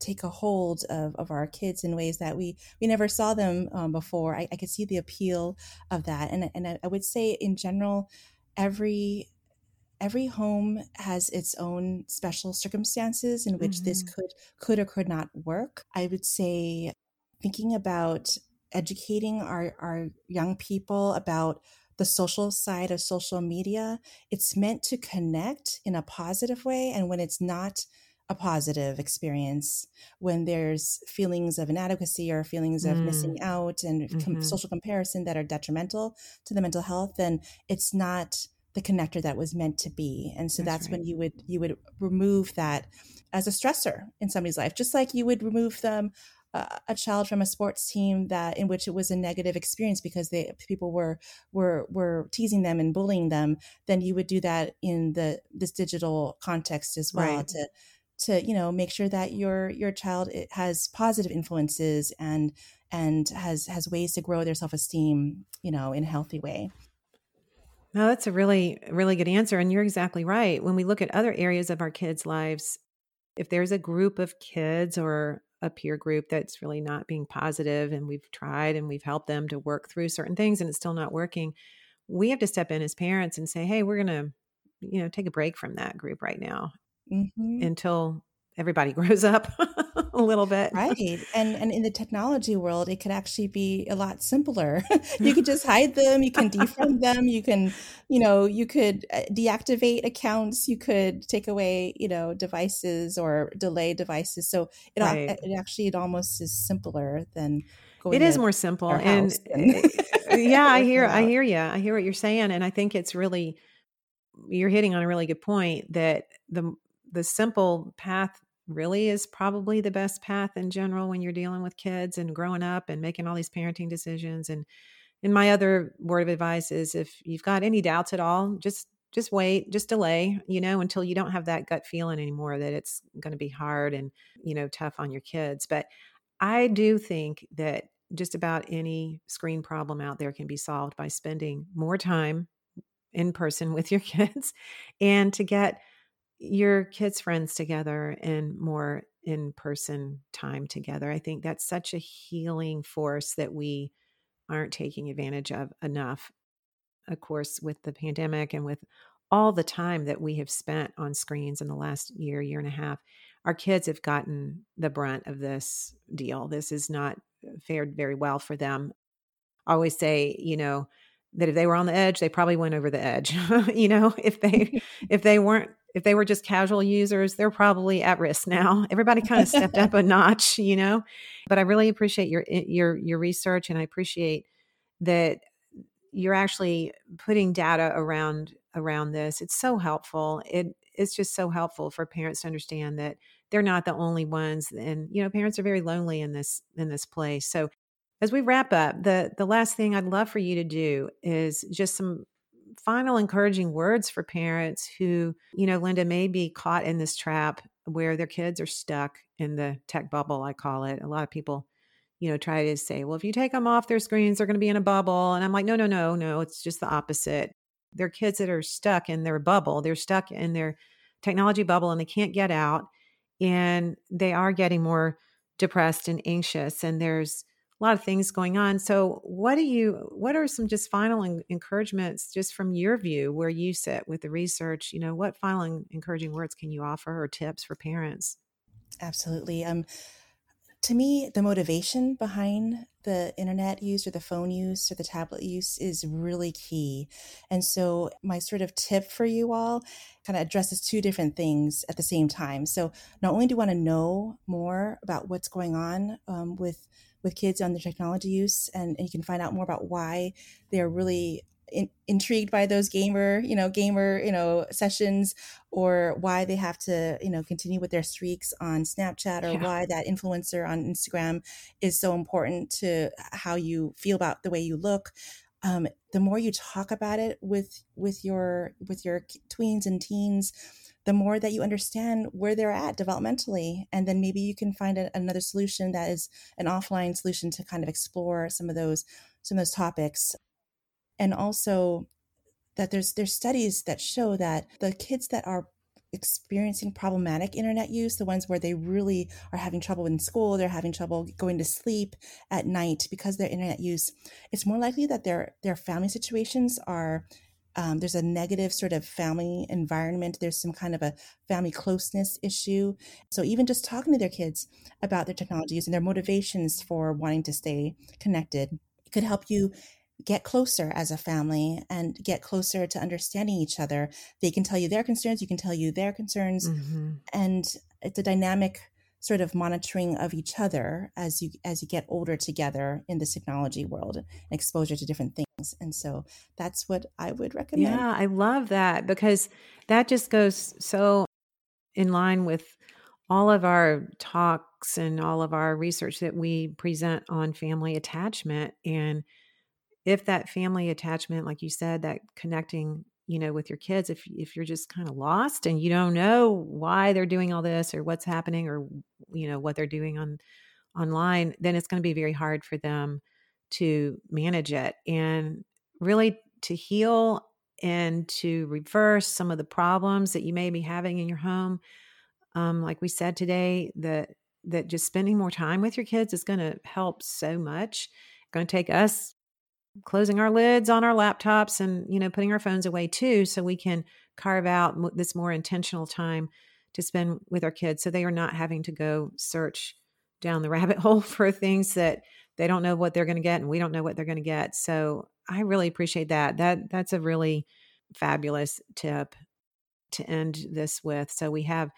[0.00, 3.68] take a hold of, of our kids in ways that we we never saw them
[3.72, 5.56] um, before I, I could see the appeal
[5.90, 8.10] of that and and I, I would say in general
[8.56, 9.28] every
[10.02, 13.84] every home has its own special circumstances in which mm-hmm.
[13.84, 16.92] this could could or could not work i would say
[17.40, 18.36] thinking about
[18.72, 21.60] educating our, our young people about
[21.98, 24.00] the social side of social media
[24.30, 27.86] it's meant to connect in a positive way and when it's not
[28.28, 29.86] a positive experience
[30.18, 33.04] when there's feelings of inadequacy or feelings of mm.
[33.04, 34.20] missing out and mm-hmm.
[34.20, 39.20] com- social comparison that are detrimental to the mental health then it's not the connector
[39.20, 40.98] that was meant to be and so that's, that's right.
[40.98, 42.86] when you would you would remove that
[43.32, 46.10] as a stressor in somebody's life just like you would remove them
[46.54, 50.00] uh, a child from a sports team that in which it was a negative experience
[50.00, 51.18] because they people were
[51.52, 53.56] were were teasing them and bullying them
[53.86, 57.48] then you would do that in the this digital context as well right.
[57.48, 57.68] to
[58.18, 62.52] to you know make sure that your your child has positive influences and
[62.90, 66.70] and has has ways to grow their self-esteem you know in a healthy way
[67.94, 69.58] no, that's a really, really good answer.
[69.58, 70.62] And you're exactly right.
[70.62, 72.78] When we look at other areas of our kids' lives,
[73.36, 77.92] if there's a group of kids or a peer group that's really not being positive
[77.92, 80.94] and we've tried and we've helped them to work through certain things and it's still
[80.94, 81.54] not working,
[82.08, 84.32] we have to step in as parents and say, hey, we're going to,
[84.80, 86.72] you know, take a break from that group right now
[87.12, 87.62] mm-hmm.
[87.62, 88.24] until
[88.58, 89.52] everybody grows up
[90.14, 90.72] a little bit.
[90.72, 94.82] Right and and in the technology world it could actually be a lot simpler.
[95.20, 97.72] You could just hide them you can defriend them you can
[98.08, 103.52] you know you could uh, deactivate accounts you could take away you know devices or
[103.56, 104.48] delay devices.
[104.48, 105.38] So it, right.
[105.42, 107.62] it actually it almost is simpler than
[108.10, 109.74] it is more simple and, and
[110.28, 112.96] eh, yeah i hear i hear you i hear what you're saying and i think
[112.96, 113.56] it's really
[114.48, 116.74] you're hitting on a really good point that the
[117.12, 118.40] the simple path
[118.74, 122.62] really is probably the best path in general when you're dealing with kids and growing
[122.62, 124.66] up and making all these parenting decisions and
[125.24, 128.88] and my other word of advice is if you've got any doubts at all just
[129.12, 132.72] just wait just delay you know until you don't have that gut feeling anymore that
[132.72, 134.10] it's going to be hard and
[134.42, 135.86] you know tough on your kids but
[136.40, 141.08] i do think that just about any screen problem out there can be solved by
[141.08, 142.48] spending more time
[143.12, 144.52] in person with your kids
[145.00, 145.80] and to get
[146.42, 151.10] your kids' friends together and more in person time together.
[151.10, 153.92] I think that's such a healing force that we
[154.50, 156.32] aren't taking advantage of enough.
[157.08, 158.80] Of course, with the pandemic and with
[159.30, 162.68] all the time that we have spent on screens in the last year, year and
[162.68, 162.98] a half,
[163.44, 166.48] our kids have gotten the brunt of this deal.
[166.48, 167.18] This has not
[167.62, 168.92] fared very well for them.
[169.66, 170.88] I always say, you know,
[171.34, 173.34] that if they were on the edge, they probably went over the edge.
[173.74, 178.02] you know, if they if they weren't if they were just casual users, they're probably
[178.02, 178.86] at risk now.
[178.90, 181.02] Everybody kind of stepped up a notch, you know.
[181.48, 184.46] But I really appreciate your your your research, and I appreciate
[185.00, 185.40] that
[186.12, 189.40] you're actually putting data around around this.
[189.40, 190.42] It's so helpful.
[190.50, 193.16] It it's just so helpful for parents to understand that
[193.50, 196.88] they're not the only ones, and you know, parents are very lonely in this in
[196.88, 197.46] this place.
[197.46, 197.68] So
[198.20, 201.64] as we wrap up, the the last thing I'd love for you to do is
[201.70, 202.24] just some
[202.80, 207.60] final encouraging words for parents who, you know, Linda may be caught in this trap
[207.84, 211.00] where their kids are stuck in the tech bubble, I call it.
[211.02, 211.66] A lot of people,
[212.20, 214.54] you know, try to say, well, if you take them off their screens, they're going
[214.54, 215.34] to be in a bubble.
[215.34, 217.54] And I'm like, no, no, no, no, it's just the opposite.
[217.92, 219.82] They're kids that are stuck in their bubble.
[219.82, 220.78] They're stuck in their
[221.22, 222.86] technology bubble and they can't get out.
[223.40, 225.18] And they are getting more
[225.58, 226.84] depressed and anxious.
[226.84, 227.44] And there's
[227.82, 228.78] a lot of things going on.
[228.78, 230.08] So, what do you?
[230.12, 234.30] What are some just final encouragements, just from your view, where you sit with the
[234.30, 234.92] research?
[234.92, 238.38] You know, what final encouraging words can you offer or tips for parents?
[239.00, 239.64] Absolutely.
[239.64, 239.84] Um,
[240.82, 245.42] to me, the motivation behind the internet use or the phone use or the tablet
[245.42, 247.08] use is really key.
[247.50, 249.82] And so, my sort of tip for you all
[250.24, 252.64] kind of addresses two different things at the same time.
[252.64, 256.86] So, not only do you want to know more about what's going on um, with
[257.22, 260.32] with kids on their technology use, and, and you can find out more about why
[260.70, 261.42] they're really
[261.72, 265.34] in, intrigued by those gamer, you know, gamer, you know, sessions
[265.70, 269.62] or why they have to, you know, continue with their streaks on Snapchat or yeah.
[269.62, 271.42] why that influencer on Instagram
[271.80, 275.12] is so important to how you feel about the way you look.
[275.62, 280.52] Um, the more you talk about it with with your with your tweens and teens,
[281.04, 284.98] the more that you understand where they're at developmentally and then maybe you can find
[284.98, 286.28] a, another solution that is
[286.58, 289.04] an offline solution to kind of explore some of those
[289.42, 290.36] some of those topics.
[291.18, 292.08] And also
[292.76, 295.66] that there's there's studies that show that the kids that are
[296.12, 300.68] experiencing problematic internet use, the ones where they really are having trouble in school, they're
[300.68, 302.14] having trouble going to sleep
[302.50, 304.12] at night because their internet use,
[304.52, 307.26] it's more likely that their their family situations are
[307.76, 310.38] um, there's a negative sort of family environment.
[310.40, 311.14] There's some kind of a
[311.48, 312.94] family closeness issue.
[313.30, 314.68] So even just talking to their kids
[315.02, 318.78] about their technologies and their motivations for wanting to stay connected
[319.12, 319.72] could help you
[320.24, 324.08] get closer as a family and get closer to understanding each other.
[324.40, 327.12] They can tell you their concerns, you can tell you their concerns, mm-hmm.
[327.32, 327.64] and
[328.00, 328.80] it's a dynamic
[329.22, 333.32] sort of monitoring of each other as you as you get older together in this
[333.32, 335.74] technology world and exposure to different things.
[335.80, 336.24] And so
[336.58, 337.94] that's what I would recommend.
[337.94, 339.48] Yeah, I love that because
[339.86, 341.24] that just goes so
[341.94, 342.76] in line with
[343.30, 348.74] all of our talks and all of our research that we present on family attachment
[348.84, 349.22] and
[350.04, 354.22] if that family attachment like you said that connecting you know with your kids if
[354.36, 357.94] if you're just kind of lost and you don't know why they're doing all this
[357.94, 358.86] or what's happening or
[359.32, 360.38] you know what they're doing on
[360.98, 363.20] online then it's going to be very hard for them
[363.72, 364.94] to manage it.
[365.06, 365.64] And
[365.98, 367.48] really to heal
[367.82, 371.80] and to reverse some of the problems that you may be having in your home
[372.54, 374.30] um, like we said today that
[374.64, 378.08] that just spending more time with your kids is going to help so much.
[378.52, 379.34] Going to take us
[380.04, 383.62] closing our lids on our laptops and you know putting our phones away too so
[383.62, 384.04] we can
[384.36, 386.48] carve out this more intentional time
[386.94, 389.96] to spend with our kids so they are not having to go search
[390.40, 392.22] down the rabbit hole for things that
[392.58, 394.36] they don't know what they're going to get and we don't know what they're going
[394.36, 394.74] to get.
[394.74, 396.58] So i really appreciate that.
[396.58, 397.66] That that's a really
[398.14, 399.34] fabulous tip
[400.12, 401.30] to end this with.
[401.30, 401.90] So we have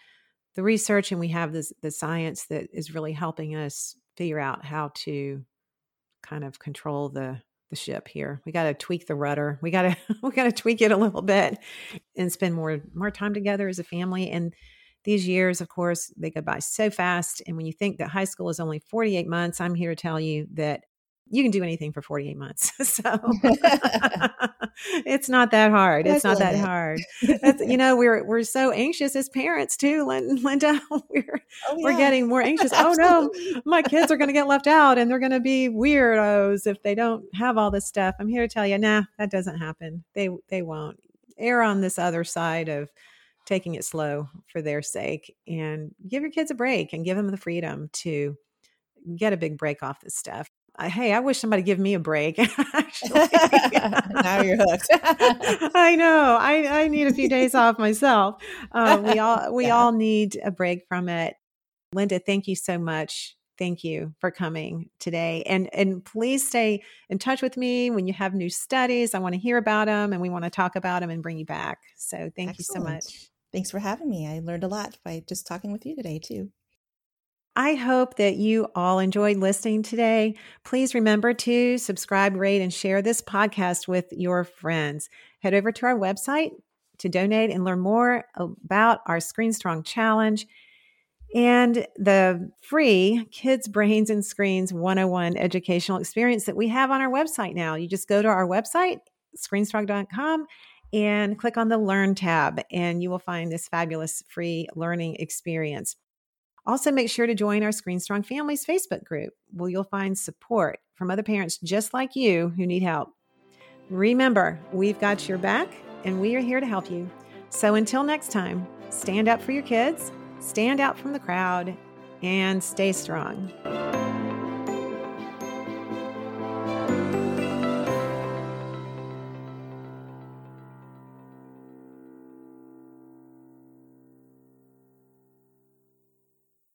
[0.55, 4.63] the research and we have this the science that is really helping us figure out
[4.63, 5.43] how to
[6.23, 8.41] kind of control the the ship here.
[8.45, 9.59] We got to tweak the rudder.
[9.61, 11.57] We got to we got to tweak it a little bit
[12.17, 14.53] and spend more more time together as a family and
[15.03, 18.23] these years of course they go by so fast and when you think that high
[18.23, 20.83] school is only 48 months, I'm here to tell you that
[21.29, 22.71] you can do anything for 48 months.
[22.87, 23.01] so
[25.05, 26.07] it's not that hard.
[26.07, 26.99] It's not that hard.
[27.41, 30.79] That's, you know, we're we're so anxious as parents too, Linda.
[30.89, 31.75] We're oh, yeah.
[31.77, 32.71] we're getting more anxious.
[32.73, 33.31] oh no,
[33.65, 36.81] my kids are going to get left out and they're going to be weirdos if
[36.83, 38.15] they don't have all this stuff.
[38.19, 40.03] I'm here to tell you, nah, that doesn't happen.
[40.13, 40.99] They they won't.
[41.37, 42.89] Err on this other side of
[43.45, 47.29] taking it slow for their sake and give your kids a break and give them
[47.29, 48.35] the freedom to
[49.15, 50.49] get a big break off this stuff
[50.79, 52.39] hey, I wish somebody give me a break.
[52.73, 53.11] Actually,
[54.23, 54.87] now you're hooked.
[55.75, 56.37] I know.
[56.39, 58.41] I, I need a few days off myself.
[58.71, 59.77] Uh, we all we yeah.
[59.77, 61.35] all need a break from it.
[61.93, 63.35] Linda, thank you so much.
[63.57, 65.43] Thank you for coming today.
[65.45, 69.13] And and please stay in touch with me when you have new studies.
[69.13, 71.37] I want to hear about them and we want to talk about them and bring
[71.37, 71.79] you back.
[71.95, 72.57] So thank Excellent.
[72.59, 73.29] you so much.
[73.53, 74.27] Thanks for having me.
[74.27, 76.51] I learned a lot by just talking with you today too.
[77.55, 80.35] I hope that you all enjoyed listening today.
[80.65, 85.09] Please remember to subscribe, rate, and share this podcast with your friends.
[85.39, 86.51] Head over to our website
[86.97, 90.45] to donate and learn more about our ScreenStrong Challenge
[91.33, 97.11] and the free Kids, Brains, and Screens 101 educational experience that we have on our
[97.11, 97.75] website now.
[97.75, 98.99] You just go to our website,
[99.37, 100.45] screenstrong.com,
[100.93, 105.95] and click on the Learn tab, and you will find this fabulous free learning experience.
[106.67, 111.11] Also, make sure to join our ScreenStrong Families Facebook group where you'll find support from
[111.11, 113.13] other parents just like you who need help.
[113.89, 115.67] Remember, we've got your back
[116.03, 117.09] and we are here to help you.
[117.49, 121.75] So until next time, stand up for your kids, stand out from the crowd,
[122.23, 123.51] and stay strong.